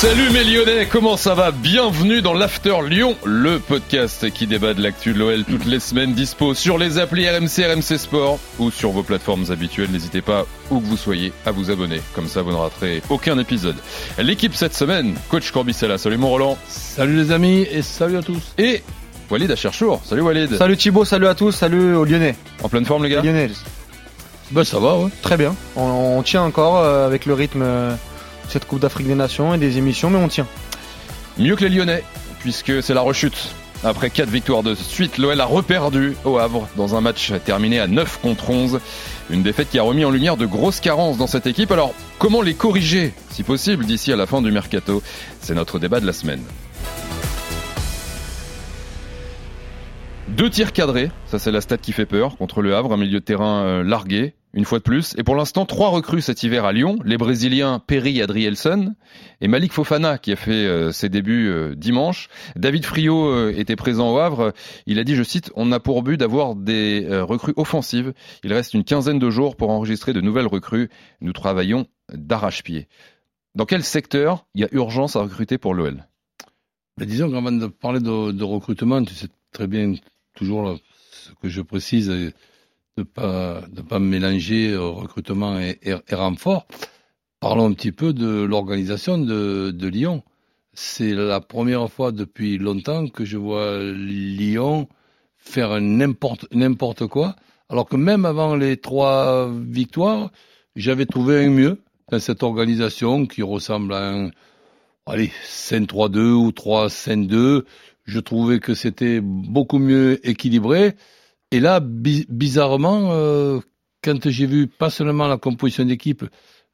Salut 0.00 0.30
mes 0.30 0.44
Lyonnais, 0.44 0.88
comment 0.90 1.18
ça 1.18 1.34
va? 1.34 1.50
Bienvenue 1.50 2.22
dans 2.22 2.32
l'After 2.32 2.76
Lyon, 2.88 3.16
le 3.22 3.58
podcast 3.58 4.30
qui 4.30 4.46
débat 4.46 4.72
de 4.72 4.82
l'actu 4.82 5.12
de 5.12 5.18
l'OL 5.18 5.44
toutes 5.44 5.66
les 5.66 5.78
semaines, 5.78 6.14
dispo 6.14 6.54
sur 6.54 6.78
les 6.78 6.98
applis 6.98 7.28
RMC, 7.28 7.66
RMC 7.70 7.98
Sport 7.98 8.38
ou 8.58 8.70
sur 8.70 8.92
vos 8.92 9.02
plateformes 9.02 9.44
habituelles. 9.50 9.90
N'hésitez 9.90 10.22
pas, 10.22 10.46
où 10.70 10.80
que 10.80 10.86
vous 10.86 10.96
soyez, 10.96 11.34
à 11.44 11.50
vous 11.50 11.70
abonner. 11.70 12.00
Comme 12.14 12.28
ça, 12.28 12.40
vous 12.40 12.50
ne 12.50 12.56
raterez 12.56 13.02
aucun 13.10 13.38
épisode. 13.38 13.76
L'équipe 14.16 14.54
cette 14.54 14.74
semaine, 14.74 15.16
coach 15.28 15.50
Corbicella. 15.50 15.98
Salut 15.98 16.16
mon 16.16 16.30
Roland. 16.30 16.56
Salut 16.66 17.16
les 17.16 17.30
amis 17.30 17.66
et 17.70 17.82
salut 17.82 18.16
à 18.16 18.22
tous. 18.22 18.54
Et 18.56 18.82
Walid 19.30 19.50
Acherchour. 19.50 20.00
Salut 20.06 20.22
Walid. 20.22 20.56
Salut 20.56 20.78
Thibaut, 20.78 21.04
salut 21.04 21.26
à 21.26 21.34
tous, 21.34 21.52
salut 21.52 21.94
aux 21.94 22.06
Lyonnais. 22.06 22.36
En 22.62 22.70
pleine 22.70 22.86
forme 22.86 23.04
les 23.04 23.10
gars? 23.10 23.20
Lyonnais. 23.20 23.50
Bah 24.50 24.64
ça 24.64 24.78
va, 24.78 24.96
ouais. 24.96 25.10
Très 25.20 25.36
bien. 25.36 25.54
On, 25.76 26.16
on 26.16 26.22
tient 26.22 26.42
encore 26.42 26.78
euh, 26.78 27.06
avec 27.06 27.26
le 27.26 27.34
rythme. 27.34 27.62
Cette 28.50 28.66
Coupe 28.66 28.80
d'Afrique 28.80 29.06
des 29.06 29.14
Nations 29.14 29.54
et 29.54 29.58
des 29.58 29.78
émissions, 29.78 30.10
mais 30.10 30.18
on 30.18 30.26
tient. 30.26 30.48
Mieux 31.38 31.54
que 31.54 31.64
les 31.64 31.70
Lyonnais, 31.70 32.02
puisque 32.40 32.82
c'est 32.82 32.94
la 32.94 33.00
rechute. 33.00 33.54
Après 33.84 34.10
4 34.10 34.28
victoires 34.28 34.64
de 34.64 34.74
suite, 34.74 35.18
l'OL 35.18 35.40
a 35.40 35.44
reperdu 35.44 36.16
au 36.24 36.36
Havre 36.36 36.68
dans 36.76 36.96
un 36.96 37.00
match 37.00 37.32
terminé 37.44 37.78
à 37.78 37.86
9 37.86 38.18
contre 38.20 38.50
11. 38.50 38.80
Une 39.30 39.44
défaite 39.44 39.70
qui 39.70 39.78
a 39.78 39.84
remis 39.84 40.04
en 40.04 40.10
lumière 40.10 40.36
de 40.36 40.46
grosses 40.46 40.80
carences 40.80 41.16
dans 41.16 41.28
cette 41.28 41.46
équipe. 41.46 41.70
Alors, 41.70 41.94
comment 42.18 42.42
les 42.42 42.54
corriger, 42.54 43.14
si 43.30 43.44
possible, 43.44 43.86
d'ici 43.86 44.12
à 44.12 44.16
la 44.16 44.26
fin 44.26 44.42
du 44.42 44.50
mercato? 44.50 45.00
C'est 45.40 45.54
notre 45.54 45.78
débat 45.78 46.00
de 46.00 46.06
la 46.06 46.12
semaine. 46.12 46.42
Deux 50.26 50.50
tirs 50.50 50.72
cadrés, 50.72 51.12
ça 51.26 51.38
c'est 51.38 51.52
la 51.52 51.60
stat 51.60 51.78
qui 51.78 51.92
fait 51.92 52.04
peur, 52.04 52.36
contre 52.36 52.62
le 52.62 52.74
Havre, 52.74 52.94
un 52.94 52.96
milieu 52.96 53.20
de 53.20 53.24
terrain 53.24 53.62
euh, 53.62 53.84
largué, 53.84 54.34
une 54.52 54.64
fois 54.64 54.78
de 54.78 54.82
plus. 54.82 55.14
Et 55.16 55.22
pour 55.22 55.36
l'instant, 55.36 55.64
trois 55.64 55.88
recrues 55.88 56.20
cet 56.20 56.42
hiver 56.42 56.64
à 56.64 56.72
Lyon. 56.72 56.98
Les 57.04 57.16
Brésiliens 57.16 57.78
Perry 57.78 58.20
Adrielson 58.20 58.94
et 59.40 59.48
Malik 59.48 59.72
Fofana 59.72 60.18
qui 60.18 60.32
a 60.32 60.36
fait 60.36 60.66
euh, 60.66 60.92
ses 60.92 61.08
débuts 61.08 61.48
euh, 61.48 61.74
dimanche. 61.74 62.28
David 62.56 62.84
Friot 62.84 63.28
euh, 63.28 63.54
était 63.56 63.76
présent 63.76 64.12
au 64.12 64.18
Havre. 64.18 64.52
Il 64.86 64.98
a 64.98 65.04
dit, 65.04 65.14
je 65.14 65.22
cite, 65.22 65.52
on 65.54 65.70
a 65.72 65.80
pour 65.80 66.02
but 66.02 66.16
d'avoir 66.16 66.56
des 66.56 67.06
recrues 67.22 67.54
offensives. 67.56 68.12
Il 68.44 68.52
reste 68.52 68.74
une 68.74 68.84
quinzaine 68.84 69.18
de 69.18 69.30
jours 69.30 69.56
pour 69.56 69.70
enregistrer 69.70 70.12
de 70.12 70.20
nouvelles 70.20 70.46
recrues. 70.46 70.88
Nous 71.20 71.32
travaillons 71.32 71.86
d'arrache-pied. 72.12 72.88
Dans 73.54 73.66
quel 73.66 73.84
secteur 73.84 74.46
il 74.54 74.62
y 74.62 74.64
a 74.64 74.68
urgence 74.72 75.16
à 75.16 75.22
recruter 75.22 75.58
pour 75.58 75.74
l'OL 75.74 76.06
ben 76.96 77.06
Disons 77.06 77.30
qu'avant 77.30 77.52
de 77.52 77.66
parler 77.66 78.00
de, 78.00 78.32
de, 78.32 78.44
recrutement, 78.44 79.02
tu 79.04 79.14
sais 79.14 79.28
très 79.52 79.66
bien 79.66 79.94
toujours 80.34 80.78
ce 81.10 81.30
que 81.42 81.48
je 81.48 81.60
précise 81.60 82.32
de 82.96 83.02
pas 83.02 83.62
de 83.68 83.82
pas 83.82 83.98
mélanger 83.98 84.72
euh, 84.72 84.88
recrutement 84.88 85.58
et, 85.58 85.78
et, 85.82 86.14
renfort. 86.14 86.66
Parlons 87.40 87.66
un 87.70 87.72
petit 87.72 87.92
peu 87.92 88.12
de 88.12 88.42
l'organisation 88.42 89.18
de, 89.18 89.86
Lyon. 89.86 90.22
C'est 90.74 91.14
la 91.14 91.40
première 91.40 91.90
fois 91.90 92.12
depuis 92.12 92.58
longtemps 92.58 93.08
que 93.08 93.24
je 93.24 93.38
vois 93.38 93.78
Lyon 93.80 94.88
faire 95.38 95.80
n'importe 95.80 96.46
n'importe 96.52 97.06
quoi, 97.06 97.34
alors 97.70 97.88
que 97.88 97.96
même 97.96 98.26
avant 98.26 98.54
les 98.56 98.76
trois 98.76 99.50
victoires, 99.50 100.30
j'avais 100.76 101.06
trouvé 101.06 101.44
un 101.44 101.50
mieux 101.50 101.82
dans 102.10 102.20
cette 102.20 102.42
organisation 102.42 103.26
qui 103.26 103.42
ressemble 103.42 103.94
à 103.94 104.10
un 104.10 104.30
allez 105.06 105.32
5-3-2 105.46 106.32
ou 106.32 106.50
3-5-2. 106.50 107.64
Je 108.04 108.20
trouvais 108.20 108.60
que 108.60 108.74
c'était 108.74 109.20
beaucoup 109.20 109.78
mieux 109.78 110.26
équilibré. 110.28 110.94
Et 111.52 111.60
là, 111.60 111.80
bizarrement, 111.80 113.08
euh, 113.12 113.58
quand 114.02 114.30
j'ai 114.30 114.46
vu 114.46 114.68
pas 114.68 114.88
seulement 114.90 115.26
la 115.26 115.36
composition 115.36 115.84
d'équipe, 115.84 116.24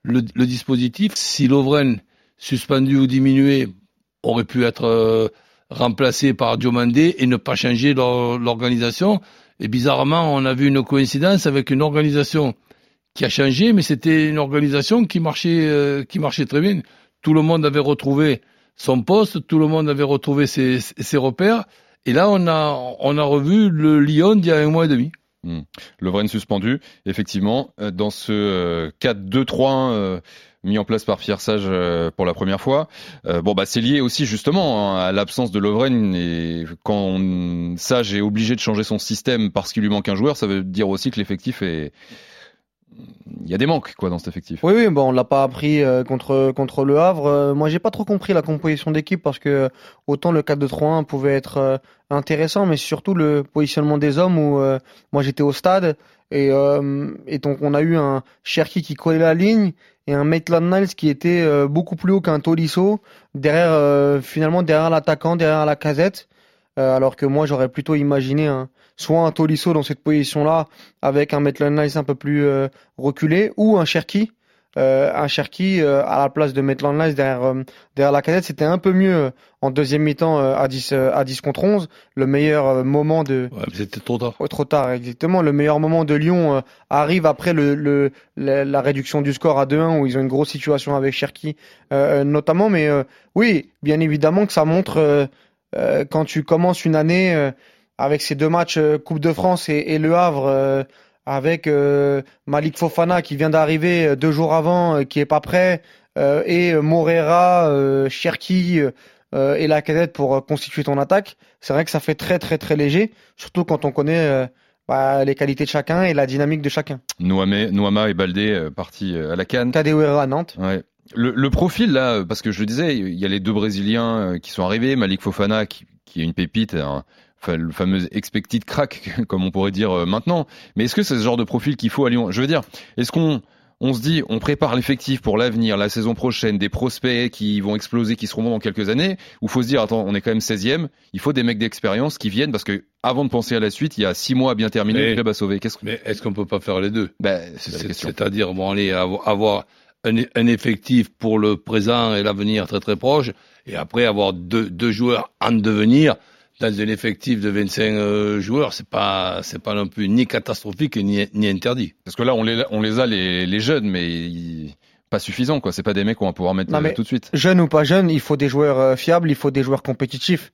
le, 0.02 0.20
dispositif, 0.20 1.12
si 1.14 1.48
Lovren, 1.48 2.00
suspendu 2.36 2.96
ou 2.98 3.06
diminué, 3.06 3.68
aurait 4.22 4.44
pu 4.44 4.64
être 4.64 4.84
euh, 4.84 5.28
remplacé 5.70 6.34
par 6.34 6.58
Diomandé 6.58 7.16
et 7.18 7.26
ne 7.26 7.36
pas 7.36 7.54
changer 7.54 7.94
l'organisation. 7.94 9.20
Et 9.60 9.68
bizarrement, 9.68 10.34
on 10.34 10.44
a 10.44 10.54
vu 10.54 10.68
une 10.68 10.82
coïncidence 10.84 11.46
avec 11.46 11.70
une 11.70 11.82
organisation 11.82 12.54
qui 13.14 13.24
a 13.24 13.30
changé, 13.30 13.72
mais 13.72 13.82
c'était 13.82 14.28
une 14.28 14.38
organisation 14.38 15.06
qui 15.06 15.20
marchait, 15.20 15.66
euh, 15.66 16.04
qui 16.04 16.18
marchait 16.18 16.44
très 16.44 16.60
bien. 16.60 16.82
Tout 17.22 17.32
le 17.32 17.42
monde 17.42 17.64
avait 17.64 17.80
retrouvé 17.80 18.42
son 18.76 19.02
poste, 19.02 19.46
tout 19.46 19.58
le 19.58 19.66
monde 19.66 19.88
avait 19.88 20.02
retrouvé 20.02 20.46
ses, 20.46 20.80
ses 20.80 21.16
repères. 21.16 21.64
Et 22.06 22.12
là, 22.12 22.30
on 22.30 22.46
a, 22.46 22.94
on 23.00 23.18
a 23.18 23.22
revu 23.24 23.68
le 23.68 24.00
Lyon 24.00 24.36
d'il 24.36 24.46
y 24.46 24.52
a 24.52 24.58
un 24.58 24.70
mois 24.70 24.84
et 24.84 24.88
demi. 24.88 25.10
Hmm. 25.42 25.60
Le 25.98 26.10
Vren 26.10 26.28
suspendu, 26.28 26.80
effectivement, 27.04 27.70
euh, 27.80 27.90
dans 27.90 28.10
ce 28.10 28.90
4-2-3-1 29.00 29.92
euh, 29.92 29.92
euh, 29.92 30.20
mis 30.64 30.78
en 30.78 30.84
place 30.84 31.04
par 31.04 31.18
Pierre 31.18 31.40
Sage 31.40 31.68
pour 32.16 32.26
la 32.26 32.34
première 32.34 32.60
fois. 32.60 32.88
bon, 33.24 33.54
bah, 33.54 33.66
c'est 33.66 33.80
lié 33.80 34.00
aussi 34.00 34.26
justement 34.26 34.96
hein, 34.96 35.00
à 35.00 35.12
l'absence 35.12 35.52
de 35.52 35.60
Lovren 35.60 36.12
et 36.12 36.64
quand 36.82 37.20
Sage 37.76 38.12
est 38.14 38.20
obligé 38.20 38.56
de 38.56 38.60
changer 38.60 38.82
son 38.82 38.98
système 38.98 39.52
parce 39.52 39.72
qu'il 39.72 39.84
lui 39.84 39.88
manque 39.88 40.08
un 40.08 40.16
joueur, 40.16 40.36
ça 40.36 40.48
veut 40.48 40.64
dire 40.64 40.88
aussi 40.88 41.12
que 41.12 41.20
l'effectif 41.20 41.62
est, 41.62 41.92
il 43.46 43.50
y 43.50 43.54
a 43.54 43.58
des 43.58 43.66
manques 43.66 43.94
quoi 43.96 44.10
dans 44.10 44.18
cet 44.18 44.28
effectif. 44.28 44.60
Oui, 44.62 44.72
oui, 44.74 44.88
bon, 44.88 45.08
on 45.08 45.12
l'a 45.12 45.24
pas 45.24 45.42
appris 45.42 45.82
euh, 45.82 46.02
contre 46.04 46.84
le 46.84 46.98
Havre. 46.98 47.26
Euh, 47.26 47.54
moi, 47.54 47.68
j'ai 47.68 47.78
pas 47.78 47.90
trop 47.90 48.04
compris 48.04 48.32
la 48.32 48.42
composition 48.42 48.90
d'équipe 48.90 49.22
parce 49.22 49.38
que 49.38 49.70
autant 50.06 50.32
le 50.32 50.42
4-2-3-1 50.42 51.04
pouvait 51.04 51.34
être 51.34 51.58
euh, 51.58 51.78
intéressant, 52.10 52.66
mais 52.66 52.76
surtout 52.76 53.14
le 53.14 53.44
positionnement 53.44 53.98
des 53.98 54.18
hommes 54.18 54.38
où 54.38 54.60
moi 55.12 55.22
j'étais 55.22 55.42
au 55.42 55.52
stade 55.52 55.96
et 56.30 56.50
et 57.26 57.38
donc 57.38 57.58
on 57.62 57.74
a 57.74 57.80
eu 57.80 57.96
un 57.96 58.22
Cherki 58.44 58.82
qui 58.82 58.94
collait 58.94 59.18
la 59.18 59.34
ligne 59.34 59.72
et 60.06 60.14
un 60.14 60.22
Maitland 60.22 60.72
Niles 60.72 60.94
qui 60.94 61.08
était 61.08 61.66
beaucoup 61.66 61.96
plus 61.96 62.12
haut 62.12 62.20
qu'un 62.20 62.38
Tolisso 62.38 63.00
derrière 63.34 64.22
finalement 64.22 64.62
derrière 64.62 64.88
l'attaquant, 64.88 65.34
derrière 65.34 65.66
la 65.66 65.74
casette. 65.74 66.28
Alors 66.76 67.16
que 67.16 67.26
moi 67.26 67.46
j'aurais 67.46 67.68
plutôt 67.68 67.94
imaginé 67.94 68.46
un 68.46 68.68
soit 68.96 69.20
un 69.20 69.32
Tolisso 69.32 69.72
dans 69.72 69.82
cette 69.82 70.00
position-là 70.00 70.66
avec 71.02 71.34
un 71.34 71.40
Maitland 71.40 71.78
Nice 71.78 71.96
un 71.96 72.04
peu 72.04 72.14
plus 72.14 72.44
euh, 72.44 72.68
reculé 72.98 73.52
ou 73.56 73.78
un 73.78 73.84
Cherki. 73.84 74.32
Euh, 74.78 75.10
un 75.14 75.26
Cherki 75.26 75.80
euh, 75.80 76.04
à 76.04 76.18
la 76.18 76.28
place 76.28 76.52
de 76.52 76.60
Maitland 76.60 76.98
Nice 76.98 77.14
derrière, 77.14 77.54
derrière 77.94 78.12
la 78.12 78.20
cadette, 78.20 78.44
c'était 78.44 78.66
un 78.66 78.76
peu 78.76 78.92
mieux 78.92 79.30
en 79.62 79.70
deuxième 79.70 80.02
mi-temps 80.02 80.38
à 80.38 80.68
10 80.68 80.92
à 80.92 81.24
10 81.24 81.40
contre 81.40 81.64
11. 81.64 81.88
Le 82.14 82.26
meilleur 82.26 82.84
moment 82.84 83.24
de 83.24 83.48
ouais, 83.52 83.64
c'était 83.72 84.00
trop 84.00 84.18
tard. 84.18 84.34
trop 84.50 84.64
tard 84.66 84.90
exactement. 84.90 85.40
Le 85.40 85.52
meilleur 85.52 85.80
moment 85.80 86.04
de 86.04 86.14
Lyon 86.14 86.62
arrive 86.90 87.24
après 87.24 87.54
le, 87.54 87.74
le 87.74 88.12
la, 88.36 88.80
réduction 88.82 89.22
du 89.22 89.32
score 89.32 89.58
à 89.58 89.64
2-1 89.64 89.98
où 89.98 90.06
ils 90.06 90.18
ont 90.18 90.20
une 90.20 90.28
grosse 90.28 90.50
situation 90.50 90.94
avec 90.94 91.14
Cherki 91.14 91.56
notamment. 91.90 92.68
Mais 92.68 92.90
oui, 93.34 93.70
bien 93.82 93.98
évidemment 94.00 94.44
que 94.44 94.52
ça 94.52 94.66
montre 94.66 95.30
quand 96.10 96.24
tu 96.24 96.42
commences 96.42 96.84
une 96.84 96.96
année 96.96 97.52
avec 97.98 98.22
ces 98.22 98.34
deux 98.34 98.48
matchs 98.48 98.78
euh, 98.78 98.98
Coupe 98.98 99.20
de 99.20 99.32
France 99.32 99.68
et, 99.68 99.98
Le 99.98 100.14
Havre, 100.14 100.46
euh, 100.46 100.84
avec 101.24 101.66
euh, 101.66 102.22
Malik 102.46 102.78
Fofana 102.78 103.22
qui 103.22 103.36
vient 103.36 103.50
d'arriver 103.50 104.16
deux 104.16 104.32
jours 104.32 104.54
avant, 104.54 105.04
qui 105.04 105.20
est 105.20 105.26
pas 105.26 105.40
prêt, 105.40 105.82
et 106.46 106.72
Morera, 106.74 107.68
Cherki 108.08 108.80
et 109.34 109.66
la 109.66 109.82
cadette 109.82 110.14
pour 110.14 110.46
constituer 110.46 110.82
ton 110.82 110.98
attaque. 110.98 111.36
C'est 111.60 111.74
vrai 111.74 111.84
que 111.84 111.90
ça 111.90 112.00
fait 112.00 112.14
très 112.14 112.38
très 112.38 112.56
très 112.56 112.74
léger, 112.74 113.12
surtout 113.36 113.64
quand 113.64 113.84
on 113.84 113.92
connaît 113.92 114.48
bah, 114.88 115.26
les 115.26 115.34
qualités 115.34 115.64
de 115.64 115.68
chacun 115.68 116.04
et 116.04 116.14
la 116.14 116.24
dynamique 116.26 116.62
de 116.62 116.70
chacun. 116.70 117.00
Noama 117.20 118.08
et 118.08 118.14
Baldé 118.14 118.68
partis 118.74 119.14
à 119.14 119.36
la 119.36 119.44
Cannes. 119.44 119.72
Kadewere 119.72 120.18
à 120.18 120.26
Nantes. 120.26 120.56
Ouais. 120.58 120.84
Le, 121.14 121.32
le, 121.32 121.50
profil 121.50 121.92
là, 121.92 122.24
parce 122.24 122.42
que 122.42 122.50
je 122.50 122.60
le 122.60 122.66
disais, 122.66 122.96
il 122.96 123.14
y 123.14 123.24
a 123.24 123.28
les 123.28 123.40
deux 123.40 123.52
Brésiliens 123.52 124.38
qui 124.40 124.50
sont 124.50 124.64
arrivés, 124.64 124.96
Malik 124.96 125.22
Fofana 125.22 125.66
qui, 125.66 125.86
qui 126.04 126.20
est 126.20 126.24
une 126.24 126.34
pépite, 126.34 126.74
le 127.54 127.70
fameux 127.70 128.08
expected 128.16 128.64
crack, 128.64 129.10
comme 129.28 129.44
on 129.44 129.50
pourrait 129.50 129.70
dire 129.70 129.92
euh, 129.92 130.06
maintenant. 130.06 130.46
Mais 130.74 130.84
est-ce 130.84 130.96
que 130.96 131.02
c'est 131.02 131.16
ce 131.16 131.22
genre 131.22 131.36
de 131.36 131.44
profil 131.44 131.76
qu'il 131.76 131.90
faut 131.90 132.04
à 132.06 132.10
Lyon 132.10 132.30
Je 132.30 132.40
veux 132.40 132.46
dire, 132.46 132.62
est-ce 132.96 133.12
qu'on 133.12 133.42
on 133.78 133.92
se 133.92 134.00
dit, 134.00 134.22
on 134.30 134.38
prépare 134.38 134.74
l'effectif 134.74 135.20
pour 135.20 135.36
l'avenir, 135.36 135.76
la 135.76 135.90
saison 135.90 136.14
prochaine, 136.14 136.56
des 136.56 136.70
prospects 136.70 137.30
qui 137.30 137.60
vont 137.60 137.76
exploser, 137.76 138.16
qui 138.16 138.26
seront 138.26 138.42
bons 138.42 138.50
dans 138.50 138.58
quelques 138.58 138.88
années, 138.88 139.18
ou 139.42 139.48
faut 139.48 139.62
se 139.62 139.68
dire, 139.68 139.82
attends, 139.82 140.02
on 140.06 140.14
est 140.14 140.22
quand 140.22 140.30
même 140.30 140.38
16e, 140.38 140.88
il 141.12 141.20
faut 141.20 141.34
des 141.34 141.42
mecs 141.42 141.58
d'expérience 141.58 142.16
qui 142.16 142.30
viennent, 142.30 142.52
parce 142.52 142.64
que 142.64 142.84
avant 143.02 143.26
de 143.26 143.28
penser 143.28 143.54
à 143.54 143.60
la 143.60 143.68
suite, 143.68 143.98
il 143.98 144.00
y 144.00 144.06
a 144.06 144.14
six 144.14 144.34
mois 144.34 144.52
à 144.52 144.54
bien 144.54 144.70
terminer, 144.70 145.10
le 145.10 145.14
club 145.22 145.30
sauvé. 145.34 145.58
Qu'est-ce 145.58 145.76
Mais 145.82 146.00
est-ce 146.06 146.22
qu'on 146.22 146.32
peut 146.32 146.46
pas 146.46 146.60
faire 146.60 146.80
les 146.80 146.88
deux? 146.88 147.10
Ben, 147.20 147.52
C'est-à-dire, 147.58 148.54
bon, 148.54 148.70
aller 148.70 148.92
avoir 148.92 149.66
un, 150.06 150.16
un, 150.34 150.46
effectif 150.46 151.08
pour 151.08 151.38
le 151.38 151.56
présent 151.56 152.14
et 152.14 152.22
l'avenir 152.22 152.66
très 152.66 152.80
très 152.80 152.96
proche, 152.96 153.32
et 153.66 153.76
après 153.76 154.04
avoir 154.04 154.32
deux, 154.32 154.70
deux 154.70 154.92
joueurs 154.92 155.30
en 155.40 155.52
devenir, 155.52 156.16
dans 156.60 156.80
un 156.80 156.88
effectif 156.88 157.40
de 157.40 157.50
25 157.50 157.82
euh, 157.82 158.40
joueurs, 158.40 158.72
c'est 158.72 158.88
pas 158.88 159.40
c'est 159.42 159.58
pas 159.58 159.74
non 159.74 159.86
plus 159.88 160.08
ni 160.08 160.26
catastrophique 160.26 160.96
ni, 160.96 161.26
ni 161.34 161.48
interdit. 161.48 161.94
Parce 162.04 162.16
que 162.16 162.22
là, 162.22 162.34
on 162.34 162.42
les 162.42 162.64
on 162.70 162.80
les 162.80 162.98
a 162.98 163.06
les, 163.06 163.44
les 163.44 163.60
jeunes, 163.60 163.88
mais 163.90 164.30
pas 165.10 165.18
suffisant, 165.18 165.60
quoi. 165.60 165.72
C'est 165.72 165.82
pas 165.82 165.92
des 165.92 166.04
mecs 166.04 166.16
qu'on 166.16 166.26
va 166.26 166.32
pouvoir 166.32 166.54
mettre 166.54 166.72
Non, 166.72 166.78
euh, 166.78 166.82
mais- 166.82 166.94
tout 166.94 167.02
de 167.02 167.06
suite. 167.06 167.30
Jeune 167.32 167.60
ou 167.60 167.68
pas 167.68 167.84
jeune, 167.84 168.10
il 168.10 168.20
faut 168.20 168.36
des 168.36 168.48
joueurs 168.48 168.78
euh, 168.78 168.96
fiables, 168.96 169.30
il 169.30 169.36
faut 169.36 169.50
des 169.50 169.62
joueurs 169.62 169.82
compétitifs. 169.82 170.52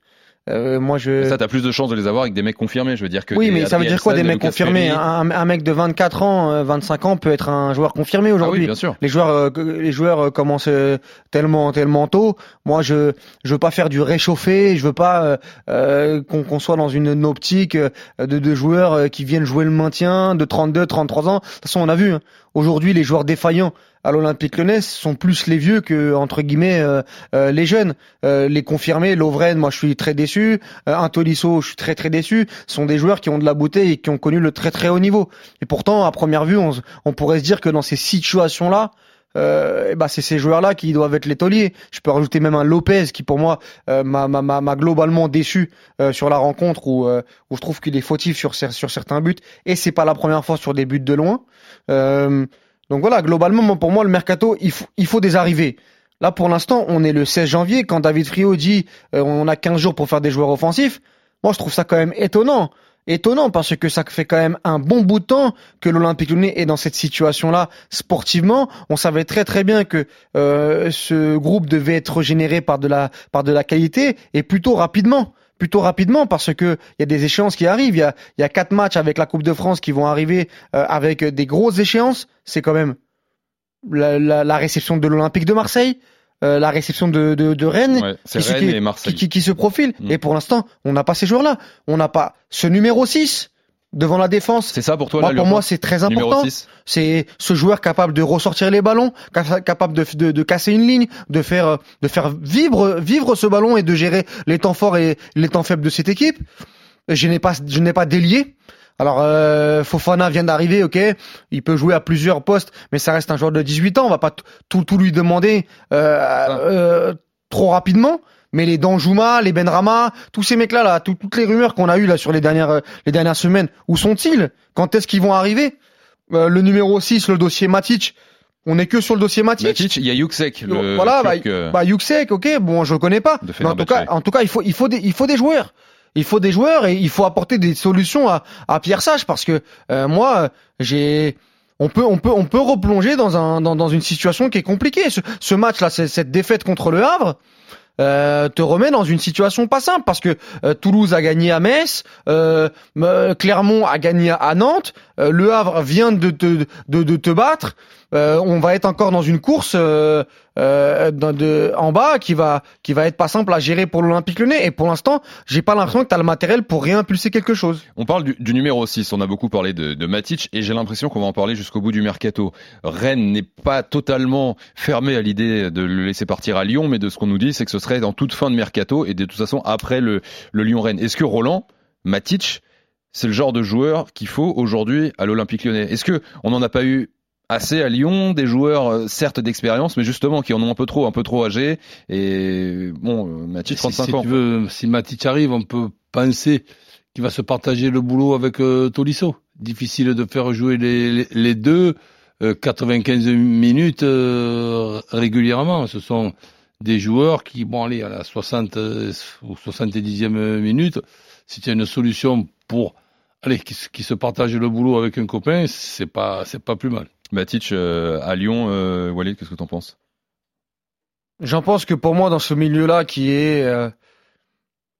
Euh, 0.50 0.81
moi, 0.81 0.99
je. 0.99 1.29
Ça, 1.29 1.39
t'as 1.39 1.47
plus 1.47 1.62
de 1.62 1.71
chances 1.71 1.89
de 1.91 1.94
les 1.94 2.09
avoir 2.09 2.23
avec 2.23 2.35
des 2.35 2.43
mecs 2.43 2.56
confirmés. 2.56 2.97
Je 2.97 3.03
veux 3.03 3.09
dire 3.09 3.25
que. 3.25 3.35
oui, 3.37 3.53
mais 3.53 3.67
ça 3.67 3.79
veut 3.79 3.87
dire 3.87 4.03
quoi 4.03 4.12
des 4.15 4.25
mecs 4.25 4.41
confirmés 4.41 4.91
un, 4.91 5.31
un 5.31 5.44
mec 5.44 5.62
de 5.62 5.71
24 5.71 6.23
ans, 6.23 6.50
euh, 6.50 6.65
25 6.65 7.05
ans 7.05 7.17
peut 7.17 7.31
être 7.31 7.49
un 7.49 7.73
joueur 7.75 7.93
confirmé 7.93 8.31
Ah 8.31 8.33
oui, 8.35 8.41
aujourd'hui. 8.41 8.67
bien 8.67 8.75
sûr. 8.75 8.97
les 9.00 9.06
joueurs, 9.09 9.29
euh, 9.29 9.50
les 9.56 9.93
joueurs 9.93 10.19
euh, 10.19 10.31
commencent 10.31 10.67
euh, 10.67 10.99
tellement, 11.31 11.71
tellement 11.71 12.09
tôt. 12.09 12.37
Moi, 12.65 12.83
je, 12.83 13.12
je 13.44 13.53
veux 13.55 13.59
pas 13.59 13.71
faire 13.71 13.89
du 13.89 14.00
réchauffé. 14.00 14.77
Je 14.77 14.85
veux 14.85 14.93
pas 14.93 15.23
euh, 15.25 15.37
euh, 15.71 16.23
qu'on 16.23 16.43
qu'on 16.43 16.59
soit 16.59 16.77
dans 16.77 16.89
une, 16.89 17.25
optique 17.25 17.77
euh, 17.77 17.91
de, 18.19 18.41
de 18.41 18.55
joueurs 18.56 18.93
euh, 18.94 19.06
qui 19.09 19.25
viennent 19.25 19.44
jouer 19.44 19.65
le 19.65 19.71
maintien 19.71 20.35
de 20.35 20.44
32, 20.44 20.87
33 20.87 21.29
ans. 21.29 21.35
De 21.37 21.39
toute 21.41 21.62
façon, 21.62 21.81
on 21.81 21.89
a 21.89 21.94
vu. 21.94 22.15
hein. 22.15 22.21
Aujourd'hui, 22.55 22.93
les 22.93 23.05
joueurs 23.05 23.25
défaillants 23.25 23.73
à 24.04 24.12
l'Olympique 24.12 24.56
Lyonnais 24.56 24.81
sont 24.81 25.14
plus 25.14 25.46
les 25.46 25.58
vieux 25.58 25.81
que 25.81 26.14
entre 26.14 26.43
guillemets 26.43 26.81
euh, 26.81 27.02
euh, 27.34 27.50
les 27.50 27.66
jeunes. 27.66 27.94
Euh, 28.25 28.49
les 28.49 28.62
confirmés, 28.62 29.14
Lovren, 29.14 29.58
moi, 29.58 29.70
je 29.70 29.78
suis 29.78 29.96
très 29.96 30.14
déçu. 30.14 30.60
Euh, 30.88 30.96
un 30.96 31.08
Tolisso, 31.08 31.60
je 31.60 31.69
suis 31.69 31.76
très 31.76 31.94
très 31.94 32.10
déçu. 32.10 32.46
Sont 32.66 32.87
des 32.87 32.99
joueurs 32.99 33.20
qui 33.20 33.31
ont 33.31 33.38
de 33.38 33.44
la 33.44 33.54
bouteille 33.54 33.93
et 33.93 33.96
qui 33.96 34.10
ont 34.10 34.19
connu 34.19 34.40
le 34.40 34.52
très 34.52 34.70
très 34.70 34.88
haut 34.88 34.99
niveau. 34.99 35.28
Et 35.60 35.66
pourtant, 35.66 36.04
à 36.04 36.12
première 36.12 36.44
vue, 36.44 36.56
on, 36.56 36.72
on 37.04 37.12
pourrait 37.12 37.38
se 37.38 37.44
dire 37.44 37.60
que 37.60 37.69
dans 37.69 37.82
ces 37.82 37.96
situations-là, 37.96 38.93
euh, 39.37 39.94
ben, 39.94 40.08
c'est 40.08 40.22
ces 40.22 40.38
joueurs-là 40.38 40.75
qui 40.75 40.93
doivent 40.93 41.14
être 41.14 41.26
les 41.26 41.37
tauliers. 41.37 41.72
Je 41.90 42.00
peux 42.00 42.10
rajouter 42.10 42.40
même 42.40 42.55
un 42.55 42.64
Lopez 42.64 43.06
qui, 43.12 43.22
pour 43.22 43.38
moi, 43.38 43.58
euh, 43.88 44.02
m'a 44.05 44.76
globalement 44.76 45.28
déçu 45.28 45.70
euh, 46.00 46.12
sur 46.12 46.28
la 46.28 46.37
rencontre 46.37 46.87
où, 46.87 47.06
euh, 47.06 47.22
où 47.50 47.56
je 47.56 47.60
trouve 47.60 47.81
qu'il 47.81 47.96
est 47.96 48.02
fautif 48.02 48.37
sur, 48.37 48.55
sur 48.55 48.90
certains 48.90 49.20
buts. 49.20 49.37
Et 49.66 49.76
c'est 49.76 49.93
pas 49.93 50.05
la 50.05 50.14
première 50.14 50.44
fois 50.44 50.56
sur 50.56 50.75
des 50.75 50.84
buts 50.84 51.00
de 51.00 51.14
loin. 51.14 51.44
Donc 52.93 53.00
voilà, 53.00 53.23
globalement, 53.23 53.75
pour 53.79 53.91
moi, 53.91 54.05
le 54.05 54.11
mercato, 54.11 54.55
il 54.61 55.06
faut, 55.06 55.21
des 55.23 55.35
arrivées. 55.35 55.77
Là, 56.21 56.31
pour 56.31 56.50
l'instant, 56.50 56.85
on 56.89 57.03
est 57.05 57.15
le 57.15 57.25
16 57.25 57.49
janvier. 57.49 57.85
Quand 57.85 58.00
David 58.00 58.27
Frio 58.27 58.55
dit 58.55 58.85
euh, 59.15 59.23
on 59.23 59.49
a 59.49 59.56
15 59.56 59.79
jours 59.81 59.94
pour 59.94 60.11
faire 60.11 60.21
des 60.21 60.31
joueurs 60.31 60.50
offensifs, 60.50 61.00
moi, 61.43 61.55
je 61.55 61.59
trouve 61.59 61.73
ça 61.73 61.85
quand 61.85 61.97
même 61.97 62.12
étonnant. 62.17 62.69
Étonnant 63.06 63.49
parce 63.49 63.75
que 63.77 63.89
ça 63.89 64.05
fait 64.06 64.27
quand 64.27 64.37
même 64.37 64.59
un 64.65 64.79
bon 64.79 65.00
bout 65.00 65.21
de 65.21 65.25
temps 65.25 65.55
que 65.81 65.89
l'Olympique 65.89 66.29
Lyonnais 66.29 66.53
est 66.56 66.67
dans 66.67 66.77
cette 66.77 66.94
situation-là 66.94 67.71
sportivement. 67.89 68.69
On 68.91 68.97
savait 68.97 69.25
très 69.25 69.47
très 69.47 69.65
bien 69.65 69.85
que 69.85 70.06
euh, 70.37 70.91
ce 70.91 71.39
groupe 71.39 71.71
devait 71.71 71.97
être 71.97 72.21
généré 72.21 72.61
par 72.61 72.79
de 72.79 72.89
la 72.89 73.65
qualité 73.65 74.19
et 74.35 74.43
plutôt 74.43 74.75
rapidement. 74.75 75.33
Plutôt 75.62 75.79
rapidement 75.81 76.26
parce 76.26 76.53
que 76.53 76.76
il 76.99 77.03
y 77.03 77.05
a 77.05 77.06
des 77.06 77.25
échéances 77.25 77.55
qui 77.55 77.69
arrivent. 77.69 77.94
Il 77.94 78.00
y 78.00 78.03
a 78.03 78.17
il 78.37 78.41
y 78.41 78.44
a 78.44 78.49
quatre 78.49 78.73
matchs 78.73 78.97
avec 78.97 79.17
la 79.17 79.26
Coupe 79.26 79.44
de 79.44 79.53
France 79.53 79.81
qui 79.81 79.93
vont 79.93 80.06
arriver 80.09 80.49
euh, 80.75 80.85
avec 80.88 81.23
des 81.23 81.47
grosses 81.47 81.79
échéances. 81.79 82.26
C'est 82.44 82.62
quand 82.62 82.73
même 82.73 82.97
la, 83.88 84.19
la, 84.19 84.43
la 84.43 84.56
réception 84.56 84.97
de 84.97 85.06
l'Olympique 85.06 85.44
de 85.44 85.53
Marseille, 85.53 86.00
euh, 86.43 86.59
la 86.59 86.70
réception 86.70 87.06
de, 87.06 87.35
de, 87.37 87.55
de 87.55 87.67
Rennes 87.67 88.00
Ouais, 88.03 88.17
c'est 88.25 88.41
qui, 88.41 88.44
se- 88.44 88.53
Rennes 88.55 88.69
qui- 88.70 88.75
et 88.75 88.81
Marseille. 88.81 89.14
qui, 89.14 89.19
qui, 89.20 89.29
qui 89.29 89.41
se 89.43 89.53
profile. 89.53 89.93
Mm. 90.00 90.11
Et 90.11 90.19
pour 90.19 90.35
l'instant, 90.35 90.67
on 90.85 90.93
n'a 90.93 91.05
pas 91.05 91.14
ces 91.14 91.26
joueurs-là. 91.26 91.59
On 91.87 91.97
n'a 91.97 92.08
pas 92.08 92.35
ce 92.50 92.67
numéro 92.67 93.06
6 93.06 93.50
devant 93.93 94.19
la 94.19 94.29
défense. 94.29 94.69
C'est 94.73 94.83
ça 94.83 94.97
pour 94.97 95.09
toi, 95.11 95.21
Moi, 95.21 95.33
là, 95.33 95.37
pour 95.37 95.47
moi, 95.47 95.62
c'est 95.62 95.79
très 95.79 96.03
important. 96.05 96.43
6 96.44 96.69
C'est 96.87 97.27
ce 97.39 97.55
joueur 97.55 97.81
capable 97.81 98.12
de 98.15 98.23
ressortir 98.23 98.71
les 98.71 98.83
ballons, 98.83 99.12
ca- 99.35 99.61
capable 99.61 99.93
de, 99.94 100.05
de, 100.15 100.31
de 100.33 100.43
casser 100.43 100.73
une 100.73 100.87
ligne, 100.87 101.06
de 101.29 101.43
faire, 101.43 101.79
de 102.00 102.09
faire 102.09 102.31
vivre, 102.31 102.97
vivre 103.00 103.35
ce 103.35 103.47
ballon 103.47 103.77
et 103.77 103.83
de 103.83 103.94
gérer 103.94 104.25
les 104.47 104.59
temps 104.59 104.75
forts 104.75 104.97
et 104.97 105.19
les 105.37 105.49
temps 105.49 105.62
faibles 105.62 105.83
de 105.83 105.91
cette 105.91 106.09
équipe. 106.09 106.39
Je 107.09 107.29
n'ai 107.29 107.39
pas, 107.39 107.53
je 107.67 107.81
n'ai 107.81 107.93
pas 107.93 108.06
délié. 108.06 108.56
Alors 108.99 109.19
euh, 109.21 109.83
Fofana 109.85 110.31
vient 110.31 110.44
d'arriver, 110.44 110.85
ok, 110.85 110.99
il 111.50 111.62
peut 111.62 111.77
jouer 111.77 111.94
à 111.94 112.00
plusieurs 112.00 112.44
postes, 112.44 112.73
mais 112.93 112.99
ça 112.99 113.12
reste 113.12 113.31
un 113.31 113.37
joueur 113.37 113.50
de 113.50 113.61
18 113.62 113.99
ans, 113.99 114.06
on 114.06 114.11
va 114.11 114.19
pas 114.19 114.31
tout, 114.69 114.85
tout 114.85 114.99
lui 114.99 115.11
demander 115.12 115.67
euh, 115.93 116.47
euh, 116.49 117.15
trop 117.49 117.71
rapidement. 117.71 118.21
Mais 118.52 118.66
les 118.66 118.76
Danjuma, 118.78 119.40
les 119.43 119.52
Benrama, 119.52 120.12
tous 120.32 120.43
ces 120.43 120.56
mecs-là, 120.56 120.82
là, 120.82 121.00
tout- 121.00 121.14
toutes 121.14 121.37
les 121.37 121.44
rumeurs 121.46 121.75
qu'on 121.75 121.88
a 121.88 121.96
eues 121.99 122.06
là 122.06 122.16
sur 122.19 122.32
les 122.32 122.40
dernières, 122.40 122.70
euh, 122.70 122.81
les 123.06 123.12
dernières 123.12 123.37
semaines, 123.37 123.69
où 123.88 123.96
sont-ils? 123.96 124.50
Quand 124.75 124.94
est-ce 124.94 125.06
qu'ils 125.06 125.22
vont 125.22 125.32
arriver? 125.32 125.76
Euh, 126.32 126.49
Le 126.49 126.60
numéro 126.62 127.00
6, 127.00 127.28
le 127.28 127.38
dossier 127.38 127.66
Matic, 127.69 128.14
on 128.66 128.78
est 128.78 128.87
que 128.87 129.00
sur 129.00 129.14
le 129.14 129.20
dossier 129.20 129.43
Matic. 129.43 129.66
Matic, 129.66 129.96
il 129.96 130.04
y 130.06 130.10
a 130.10 130.14
Yuksek, 130.14 130.60
le 130.62 130.96
voilà, 130.96 131.22
bah, 131.22 131.32
Turc, 131.34 131.46
euh, 131.46 131.70
bah 131.70 131.82
ok, 132.31 132.58
bon, 132.60 132.84
je 132.84 132.93
le 132.94 132.99
connais 132.99 133.20
pas. 133.20 133.38
Mais 133.60 133.66
en 133.66 133.75
tout 133.75 133.84
cas, 133.87 134.04
en 134.08 134.20
tout 134.20 134.31
cas, 134.31 134.43
il 134.43 134.49
faut, 134.49 134.62
il 134.62 134.72
faut 134.75 134.88
des, 134.88 134.98
il 135.02 135.12
faut 135.12 135.26
des 135.26 135.37
joueurs. 135.37 135.72
Il 136.14 136.25
faut 136.25 136.40
des 136.40 136.52
joueurs 136.52 136.84
et 136.87 136.94
il 136.94 137.08
faut 137.08 137.25
apporter 137.25 137.56
des 137.56 137.75
solutions 137.75 138.28
à, 138.28 138.44
à 138.69 138.81
Pierre 138.81 139.00
Sage 139.00 139.25
parce 139.25 139.46
que 139.46 139.62
euh, 139.90 140.08
moi, 140.08 140.50
j'ai, 140.78 141.38
on 141.78 141.88
peut, 141.88 142.05
on 142.05 142.19
peut, 142.19 142.28
on 142.31 142.44
peut 142.44 142.60
replonger 142.60 143.16
dans 143.16 143.34
un, 143.38 143.62
dans, 143.62 143.75
dans 143.76 143.88
une 143.88 144.02
situation 144.02 144.50
qui 144.50 144.58
est 144.58 144.62
compliquée. 144.62 145.08
Ce, 145.08 145.20
ce 145.40 145.55
match-là, 145.55 145.88
cette 145.88 146.31
défaite 146.31 146.64
contre 146.64 146.90
le 146.90 147.02
Havre. 147.02 147.38
Euh, 148.02 148.49
te 148.49 148.62
remet 148.62 148.90
dans 148.90 149.04
une 149.04 149.19
situation 149.19 149.66
pas 149.69 149.81
simple 149.81 150.02
parce 150.04 150.20
que 150.20 150.37
euh, 150.64 150.75
Toulouse 150.75 151.14
a 151.14 151.22
gagné 151.22 151.50
à 151.52 151.60
Metz, 151.60 152.02
euh, 152.28 152.69
Clermont 153.38 153.87
a 153.87 153.99
gagné 153.99 154.31
à 154.31 154.54
Nantes, 154.54 154.93
euh, 155.20 155.31
Le 155.31 155.52
Havre 155.52 155.82
vient 155.82 156.12
de 156.12 156.31
te, 156.31 156.64
de, 156.88 157.02
de 157.02 157.16
te 157.16 157.31
battre. 157.31 157.76
On 158.14 158.60
va 158.60 158.75
être 158.75 158.84
encore 158.84 159.10
dans 159.10 159.22
une 159.22 159.40
course 159.40 159.75
euh, 160.58 161.72
en 161.76 161.93
bas 161.93 162.19
qui 162.19 162.34
va 162.34 162.62
qui 162.82 162.93
va 162.93 163.06
être 163.06 163.16
pas 163.16 163.28
simple 163.28 163.52
à 163.52 163.58
gérer 163.58 163.87
pour 163.87 164.02
l'Olympique 164.02 164.38
Lyonnais. 164.38 164.66
Et 164.66 164.70
pour 164.70 164.88
l'instant, 164.88 165.22
j'ai 165.46 165.62
pas 165.62 165.75
l'impression 165.75 166.02
que 166.02 166.08
tu 166.08 166.14
as 166.14 166.19
le 166.19 166.25
matériel 166.25 166.62
pour 166.62 166.84
réimpulser 166.84 167.31
quelque 167.31 167.54
chose. 167.54 167.82
On 167.96 168.04
parle 168.04 168.25
du, 168.25 168.54
numéro 168.54 168.87
6, 168.87 169.12
on 169.12 169.20
a 169.20 169.26
beaucoup 169.26 169.49
parlé 169.49 169.72
de, 169.72 170.06
Matic 170.06 170.49
et 170.52 170.62
j'ai 170.62 170.75
l'impression 170.75 171.08
qu'on 171.08 171.20
va 171.20 171.26
en 171.26 171.32
parler 171.32 171.54
jusqu'au 171.54 171.81
bout 171.81 171.93
du 171.93 172.02
mercato. 172.02 172.52
Rennes 172.84 173.32
n'est 173.32 173.43
pas 173.43 173.82
totalement 173.82 174.56
fermé 174.75 175.16
à 175.16 175.22
l'idée 175.22 175.70
de 175.70 175.82
le 175.82 176.04
laisser 176.06 176.26
partir 176.26 176.56
à 176.56 176.64
Lyon, 176.64 176.88
mais 176.88 176.98
de 176.98 177.08
ce 177.08 177.16
qu'on 177.19 177.26
nous 177.26 177.38
dit, 177.38 177.52
c'est 177.52 177.64
que 177.64 177.70
ce 177.70 177.78
serait 177.78 178.00
dans 178.00 178.12
toute 178.12 178.34
fin 178.34 178.50
de 178.50 178.56
mercato 178.56 179.06
et 179.06 179.14
de 179.14 179.25
toute 179.25 179.38
façon 179.38 179.62
après 179.64 180.00
le, 180.00 180.20
le 180.52 180.64
Lyon-Rennes. 180.64 180.98
Est-ce 180.98 181.16
que 181.16 181.25
Roland, 181.25 181.66
Matic, 182.05 182.62
c'est 183.12 183.26
le 183.26 183.32
genre 183.32 183.52
de 183.52 183.62
joueur 183.62 184.12
qu'il 184.12 184.28
faut 184.28 184.52
aujourd'hui 184.56 185.12
à 185.19 185.26
l'Olympique 185.26 185.64
lyonnais? 185.64 185.90
Est-ce 185.90 186.05
que 186.05 186.22
on 186.44 186.50
n'en 186.50 186.62
a 186.62 186.69
pas 186.69 186.84
eu 186.84 187.10
assez 187.52 187.82
à 187.82 187.88
Lyon, 187.88 188.32
des 188.34 188.46
joueurs 188.46 188.88
euh, 188.88 189.06
certes 189.08 189.40
d'expérience, 189.40 189.96
mais 189.96 190.04
justement 190.04 190.43
qui 190.43 190.52
en 190.54 190.62
ont 190.62 190.70
un 190.70 190.75
peu 190.75 190.87
trop, 190.87 191.06
un 191.06 191.12
peu 191.12 191.22
trop 191.22 191.44
âgés 191.44 191.78
et 192.08 192.90
bon, 193.00 193.26
euh, 193.26 193.46
Matic 193.46 193.78
Si, 193.78 193.82
35 193.82 194.04
si 194.06 194.14
ans. 194.14 194.22
tu 194.22 194.28
veux, 194.28 194.66
si 194.69 194.87
Matic 194.87 195.25
arrive, 195.26 195.52
on 195.52 195.62
peut 195.62 195.88
penser 196.12 196.64
qu'il 197.14 197.22
va 197.22 197.31
se 197.31 197.43
partager 197.43 197.90
le 197.90 198.00
boulot 198.00 198.34
avec 198.34 198.60
euh, 198.60 198.88
Tolisso. 198.90 199.37
Difficile 199.58 200.14
de 200.14 200.25
faire 200.31 200.52
jouer 200.52 200.76
les, 200.78 201.12
les, 201.12 201.26
les 201.31 201.54
deux 201.54 201.94
euh, 202.43 202.54
95 202.54 203.26
minutes 203.28 204.02
euh, 204.02 205.00
régulièrement. 205.10 205.87
Ce 205.87 206.00
sont 206.00 206.32
des 206.81 206.98
joueurs 206.98 207.44
qui, 207.44 207.65
bon, 207.65 207.84
allez, 207.84 208.03
à 208.03 208.08
la 208.08 208.24
60 208.24 208.77
euh, 208.77 209.12
ou 209.43 209.55
70e 209.55 210.58
minute, 210.58 210.98
si 211.46 211.60
tu 211.60 211.70
as 211.70 211.74
une 211.74 211.86
solution 211.86 212.48
pour, 212.67 212.94
allez, 213.43 213.58
qui, 213.58 213.74
se- 213.74 213.88
qui 213.88 214.03
se 214.03 214.15
partage 214.15 214.56
le 214.56 214.69
boulot 214.69 214.98
avec 214.98 215.19
un 215.19 215.27
copain, 215.27 215.67
c'est 215.69 216.06
pas, 216.06 216.44
c'est 216.44 216.58
pas 216.65 216.74
plus 216.77 216.91
mal. 216.91 217.06
Matic 217.32 217.72
euh, 217.72 218.20
à 218.22 218.36
Lyon, 218.36 218.67
euh, 218.69 219.10
Walid, 219.10 219.36
qu'est-ce 219.36 219.51
que 219.51 219.55
t'en 219.55 219.67
penses? 219.67 219.96
J'en 221.41 221.62
pense 221.62 221.84
que 221.84 221.94
pour 221.94 222.15
moi, 222.15 222.31
dans 222.31 222.39
ce 222.39 222.55
milieu-là, 222.55 223.05
qui 223.05 223.31
est 223.32 223.65
euh, 223.65 223.91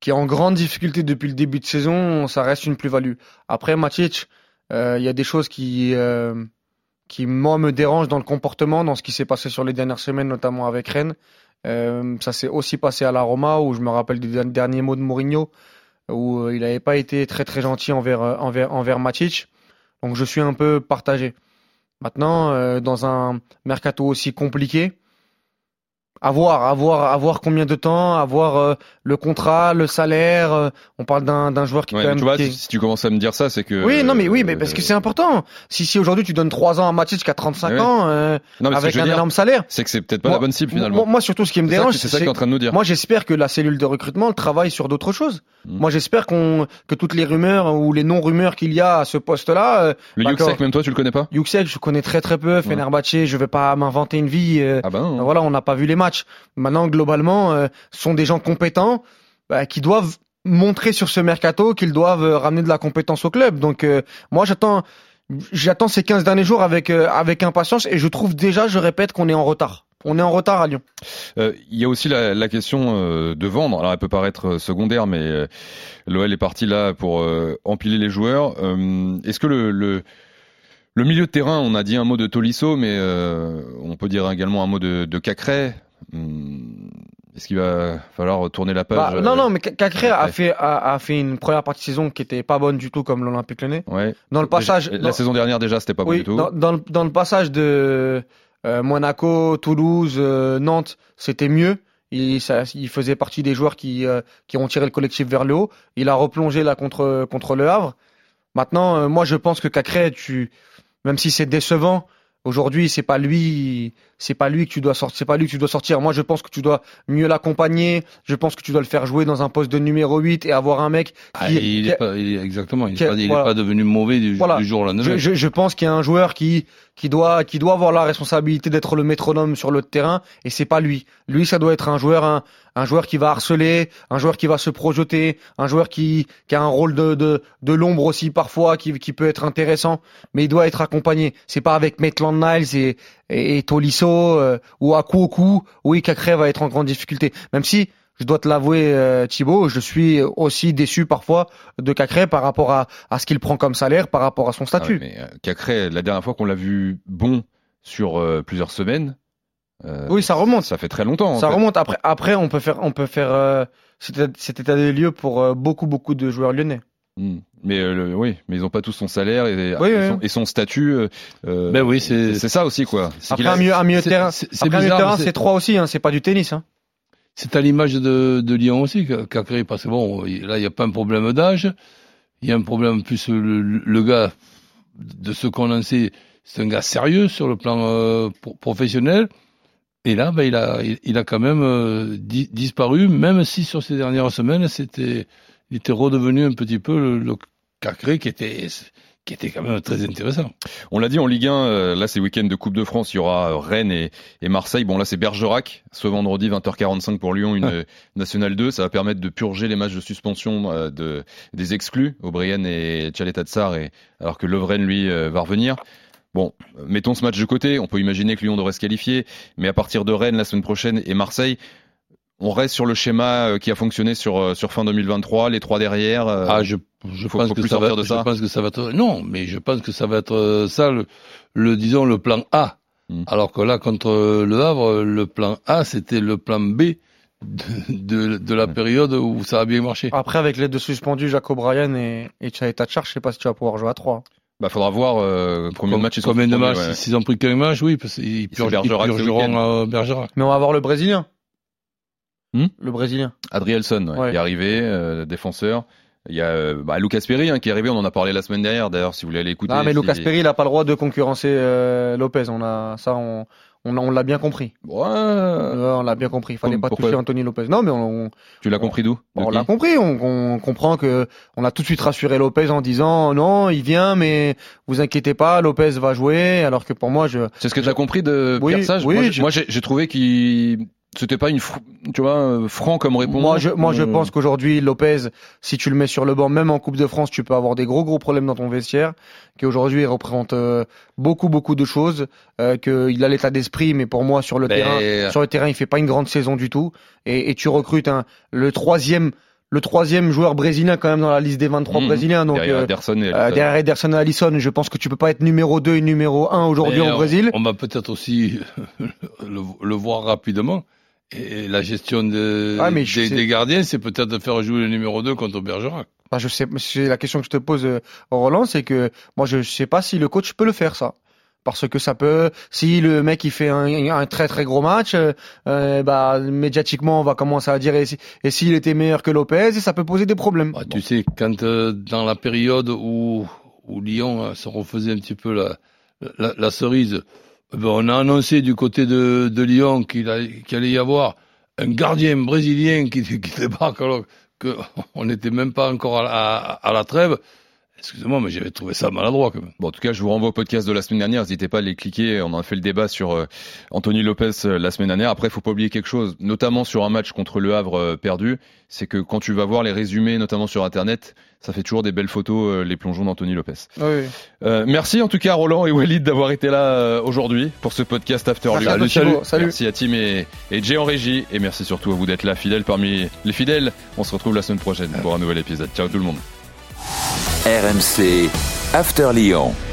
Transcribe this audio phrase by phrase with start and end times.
[0.01, 3.13] qui est en grande difficulté depuis le début de saison, ça reste une plus-value.
[3.47, 4.27] Après, Matic,
[4.71, 5.95] il y a des choses qui
[7.09, 10.01] qui moi me dérangent dans le comportement, dans ce qui s'est passé sur les dernières
[10.01, 11.15] semaines, notamment avec Rennes.
[11.65, 14.97] Ça s'est aussi passé à la Roma, où je me rappelle des der- derniers mots
[14.97, 15.53] de Mourinho,
[16.11, 19.47] où il n'avait pas été très très gentil envers envers envers Matic.
[20.03, 21.35] Donc je suis un peu partagé.
[22.03, 24.93] Maintenant, euh, dans un mercato aussi compliqué,
[26.23, 29.87] à voir, à voir, à voir combien de temps, à voir euh, le contrat, le
[29.87, 30.53] salaire.
[30.53, 32.19] euh, on parle d'un d'un joueur qui Ouais, quand même.
[32.19, 33.85] Tu vois, qui est- si, tu commences à me dire ça, c'est que.
[33.85, 35.45] Oui, non, mais oui, mais euh, parce que c'est important.
[35.69, 37.81] Si si aujourd'hui tu donnes 3 ans à Matic qui a 35 Ouais.
[37.81, 39.65] ans, euh, Non, mais que avec un dire, énorme salaire.
[39.69, 41.05] c'est que c'est peut-être pas Moi- la bonne cible finalement.
[41.07, 42.59] moi, surtout, ce qui me dérange, que- c'est ça qu'il est en train de nous
[42.59, 42.73] dire.
[42.73, 45.43] Moi, j'espère que la cellule de recrutement travaille sur d'autres choses.
[45.67, 45.79] Mm.
[45.79, 49.19] Moi, j'espère qu'on que toutes les rumeurs ou les non-rumeurs qu'il y a à ce
[49.19, 50.31] poste-là, euh, le.
[50.31, 51.27] Yuxek, même toi, tu le connais pas?
[51.33, 52.63] Yuxek, je connais très très peu.
[52.63, 54.59] Fenerbahçe, je vais pas m'inventer une vie.
[54.61, 55.23] euh, Ah bah non.
[55.25, 56.12] voilà, on n'a pas vu les matchs.
[56.57, 59.03] Maintenant, globalement, euh, sont des gens compétents
[59.49, 63.31] bah, qui doivent montrer sur ce mercato qu'ils doivent euh, ramener de la compétence au
[63.31, 63.59] club.
[63.59, 64.83] Donc, euh, moi, j'attends.
[65.89, 67.09] Ces 15 derniers jours avec, euh,
[67.43, 69.87] impatience et je trouve déjà, je répète, qu'on est en retard.
[70.05, 70.83] On est en retard à Lyon.
[71.39, 73.79] Euh, Il y a aussi la, question euh, de vendre.
[73.79, 75.47] Alors, elle peut paraître euh, secondaire, mais euh,
[76.07, 78.57] l'OL est parti là pour euh, empiler les joueurs.
[78.63, 82.77] Euh, Est-ce que le, le, milieu de terrain, on a dit un mot de Tolisso,
[82.77, 85.73] mais euh, on peut dire également un mot de, de Cacré.
[86.15, 86.91] Hum,
[87.35, 90.53] Est-ce qu'il va falloir tourner la page Bah, non, euh, non, mais Cacré a fait,
[90.53, 93.25] a, a fait une première partie de saison qui était pas bonne du tout comme
[93.25, 93.85] l'Olympique Lyonnais.
[93.87, 94.15] Ouais.
[94.31, 96.37] Dans le passage, La dans- saison dernière déjà, c'était pas bon oui, du tout.
[96.37, 98.23] dans, dans, le, dans le passage de
[98.67, 101.79] euh, Monaco, Toulouse, euh, Nantes, c'était mieux.
[102.11, 105.45] Il, ça, il faisait partie des joueurs qui, euh, qui ont tiré le collectif vers
[105.47, 105.71] le haut.
[105.97, 107.97] Il a replongé là contre, contre le Havre.
[108.55, 110.51] Maintenant, moi, je pense que Cacré, tu,
[111.07, 112.07] même si c'est décevant,
[112.45, 115.51] aujourd'hui, c'est pas lui, c'est pas lui que tu dois sortir, c'est pas lui que
[115.51, 116.01] tu dois sortir.
[116.01, 118.03] Moi, je pense que tu dois mieux l'accompagner.
[118.25, 120.53] Je pense que tu dois le faire jouer dans un poste de numéro 8 et
[120.53, 123.15] avoir un mec qui, Ah, il est pas, il est- exactement, il qui- est pas,
[123.43, 123.55] voilà.
[123.55, 124.57] devenu mauvais du, Voilà.
[124.57, 125.03] du jour au lendemain.
[125.05, 127.91] Je, je, je pense qu'il y a un joueur qui qui doit qui doit avoir
[127.91, 131.07] la responsabilité d'être le métronome sur le terrain et c'est pas lui.
[131.27, 132.43] Lui, ça doit être un joueur un,
[132.75, 136.55] un joueur qui va harceler, un joueur qui va se projeter, un joueur qui qui
[136.55, 140.01] a un rôle de de, de l'ombre aussi parfois qui qui peut être intéressant,
[140.35, 141.35] mais il doit être accompagné.
[141.47, 142.97] C'est pas avec Maitland Niles et
[143.31, 147.33] et, et Tolisso euh, ou Akuoku, oui Cacré va être en grande difficulté.
[147.53, 147.89] Même si
[148.21, 151.47] je dois te l'avouer, euh, Thibaut, je suis aussi déçu parfois
[151.81, 154.65] de Cacré par rapport à, à ce qu'il prend comme salaire, par rapport à son
[154.65, 154.93] Ah statut.
[154.95, 157.43] ouais, mais euh, Cacré, la dernière fois qu'on l'a vu bon
[157.83, 159.17] sur euh, plusieurs semaines.
[159.85, 160.65] Euh, Oui, ça remonte.
[160.65, 161.33] Ça fait très longtemps.
[161.35, 161.55] en Ça fait.
[161.55, 161.77] remonte.
[161.77, 163.65] Après, après, on peut faire, on peut faire euh,
[163.99, 166.81] cet état- cet état des lieux pour euh, beaucoup, beaucoup de joueurs lyonnais.
[167.17, 167.39] Hmm.
[167.63, 170.09] Mais euh, le- oui, mais ils ont pas tous son salaire et, Oui, et oui.
[170.09, 170.97] son, et son statut.
[171.45, 173.11] Ben oui, c'est- c'est ça aussi quoi.
[173.31, 175.17] Après, a- un milieu, un milieu terrain, c'est- c'est après, un milieu de bizarre, terrain,
[175.19, 175.77] mais c'est trois aussi.
[175.77, 176.53] Hein, c'est pas du tennis.
[176.53, 176.65] Hein.
[177.35, 180.67] C'est à l'image de, de Lyon aussi, que- Cacré, parce que bon, là, il n'y
[180.67, 181.73] a pas un problème d'âge.
[182.43, 184.33] Il y a un problème plus le, le gars,
[184.99, 186.11] de ce qu'on en sait,
[186.45, 189.29] c'est un gars sérieux sur le plan euh, pro- professionnel.
[190.05, 193.65] Et là, ben, il a, il, il a quand même euh, di- disparu, même si
[193.65, 195.27] sur ces dernières semaines, c'était,
[195.71, 197.35] il était redevenu un petit peu le, le
[197.81, 198.67] Cacré qui était,
[199.25, 200.51] qui était quand même très intéressant.
[200.91, 203.17] On l'a dit en Ligue 1, euh, là c'est week-end de Coupe de France, il
[203.17, 204.85] y aura euh, Rennes et, et Marseille.
[204.85, 207.83] Bon là c'est Bergerac, ce vendredi 20h45 pour Lyon, une euh,
[208.17, 208.71] Nationale 2.
[208.73, 213.11] Ça va permettre de purger les matchs de suspension euh, de, des exclus, O'Brien et
[213.13, 213.91] Tchaletatsar, et
[214.21, 215.77] alors que Lovren lui euh, va revenir.
[216.35, 216.53] Bon,
[216.87, 219.27] mettons ce match de côté, on peut imaginer que Lyon devrait se qualifier,
[219.59, 221.59] mais à partir de Rennes la semaine prochaine et Marseille,
[222.41, 225.61] on reste sur le schéma euh, qui a fonctionné sur, euh, sur fin 2023, les
[225.61, 226.27] trois derrière.
[226.29, 226.77] euh, Ah, je,
[227.13, 228.19] je faut- pense faut que plus ça va, de ça.
[228.19, 230.91] je pense que ça va être, non, mais je pense que ça va être ça,
[230.91, 231.07] le,
[231.55, 232.79] le disons, le plan A.
[233.11, 233.25] Hmm.
[233.27, 236.83] Alors que là, contre le Havre, le plan A, c'était le plan B
[237.45, 240.09] de, de, de la période où ça a bien marché.
[240.13, 243.39] Après, avec les deux suspendus, Jacob Bryan et, et Tchaï Tachar, je sais pas si
[243.39, 244.25] tu vas pouvoir jouer à trois.
[244.63, 246.95] Bah faudra voir euh, combien de matchs ils sont Combien de matchs ouais.
[246.95, 250.31] S'ils ont pris qu'un match, oui, parce qu'ils Bergerac purgeront Bergerac.
[250.37, 251.27] Mais on va avoir le Brésilien.
[252.55, 253.33] Hmm le Brésilien.
[253.51, 254.31] Adrielson, ouais, Ouais.
[254.31, 255.85] qui est arrivé, euh, défenseur.
[256.29, 258.33] Il y a euh, bah, Lucas Perry hein, qui est arrivé, on en a parlé
[258.33, 258.91] la semaine dernière.
[258.91, 259.75] D'ailleurs, si vous voulez aller écouter.
[259.77, 262.45] Ah, mais si- Lucas Perry, il a pas le droit de concurrencer euh, Lopez.
[262.49, 263.47] On a ça, on,
[263.85, 264.75] on, on l'a bien compris.
[264.87, 266.55] Ouais, Euh, on l'a bien compris.
[266.55, 267.67] Il fallait pas toucher Anthony Lopez.
[267.69, 269.97] Non, mais on, on- tu l'as compris d'où on l'a compris.
[269.99, 270.19] On,
[270.55, 274.15] on comprend que on a tout de suite rassuré Lopez en disant non, il vient,
[274.15, 276.65] mais vous inquiétez pas, Lopez va jouer.
[276.65, 279.05] Alors que pour moi, je C'est ce que tu as compris de Oui, Pierre Sage
[279.05, 281.79] oui, Moi, j'ai trouvé qu'il c'était pas une fr-
[282.15, 283.41] tu vois euh, franc comme réponse.
[283.43, 285.29] Moi, je, moi, je Euh, pense qu'aujourd'hui, Lopez,
[285.61, 287.75] si tu le mets sur le banc, même en Coupe de France, tu peux avoir
[287.75, 289.13] des gros, gros problèmes dans ton vestiaire.
[289.61, 290.85] Qu'aujourd'hui, il représente euh,
[291.19, 292.27] beaucoup, beaucoup de choses.
[292.61, 295.69] Euh, qu'il a l'état d'esprit, mais pour moi, sur le Ben, terrain, sur le terrain,
[295.69, 296.93] il fait pas une grande saison du tout.
[297.27, 299.33] Et, et tu recrutes un, le troisième,
[299.69, 302.07] le troisième joueur brésilien quand même dans la liste des 23 Mhm.
[302.07, 302.47] brésiliens.
[302.47, 303.55] Donc, derrière Ederson et euh, Alisson.
[303.55, 306.51] derrière Ederson et Alisson, je pense que tu peux pas être numéro 2 et numéro
[306.53, 307.51] 1 aujourd'hui Mais au Brésil.
[307.53, 308.59] On va peut-être aussi
[309.01, 310.85] le, le voir rapidement.
[311.37, 315.23] Et la gestion de, Ah, mais des, gardiens, c'est peut-être de faire jouer le numéro
[315.23, 316.07] 2 contre Bergerac.
[316.31, 319.47] Bah, je sais, c'est la question que je te pose, euh, Roland, c'est que moi,
[319.47, 321.15] je sais pas si le coach peut le faire, ça.
[321.65, 325.15] Parce que ça peut, si le mec il fait un, un très très gros match,
[325.15, 325.33] euh,
[325.69, 329.31] euh, bah médiatiquement on va commencer à dire et si- et s'il était meilleur que
[329.31, 330.73] Lopez, ça peut poser des problèmes.
[330.73, 333.47] Bah, Tu sais, quand euh, dans la période où,
[333.87, 335.79] où Lyon euh, se refaisait un petit peu la,
[336.37, 337.23] la, la cerise,
[337.73, 341.37] on a annoncé du côté de, Lyon qu'il allait y avoir
[341.79, 344.25] un gardien brésilien qui, débarque alors
[344.61, 347.39] qu'on n'était même pas encore à la trêve.
[348.03, 349.71] Excusez-moi, mais j'avais trouvé ça maladroit quand même.
[349.79, 351.43] Bon, en tout cas, je vous renvoie au podcast de la semaine dernière.
[351.43, 352.43] N'hésitez pas à les cliquer.
[352.43, 353.47] On a fait le débat sur euh,
[353.93, 355.31] Anthony Lopez euh, la semaine dernière.
[355.31, 358.17] Après, il faut pas oublier quelque chose, notamment sur un match contre Le Havre euh,
[358.17, 358.59] perdu.
[358.89, 362.11] C'est que quand tu vas voir les résumés, notamment sur Internet, ça fait toujours des
[362.11, 363.87] belles photos, les plongeons d'Anthony Lopez.
[363.99, 364.25] Oui.
[364.61, 368.71] merci en tout cas, Roland et Walid, d'avoir été là aujourd'hui pour ce podcast After
[368.71, 369.07] Merci à Lyon.
[369.07, 369.45] toi, Thibaut.
[369.45, 369.65] Salut.
[369.67, 371.45] Merci à Tim et, et Jay en régie.
[371.53, 373.93] Et merci surtout à vous d'être là, fidèles parmi les fidèles.
[374.19, 375.89] On se retrouve la semaine prochaine pour un nouvel épisode.
[375.95, 376.37] Ciao tout le monde.
[377.65, 378.51] RMC
[378.93, 379.92] After Lyon.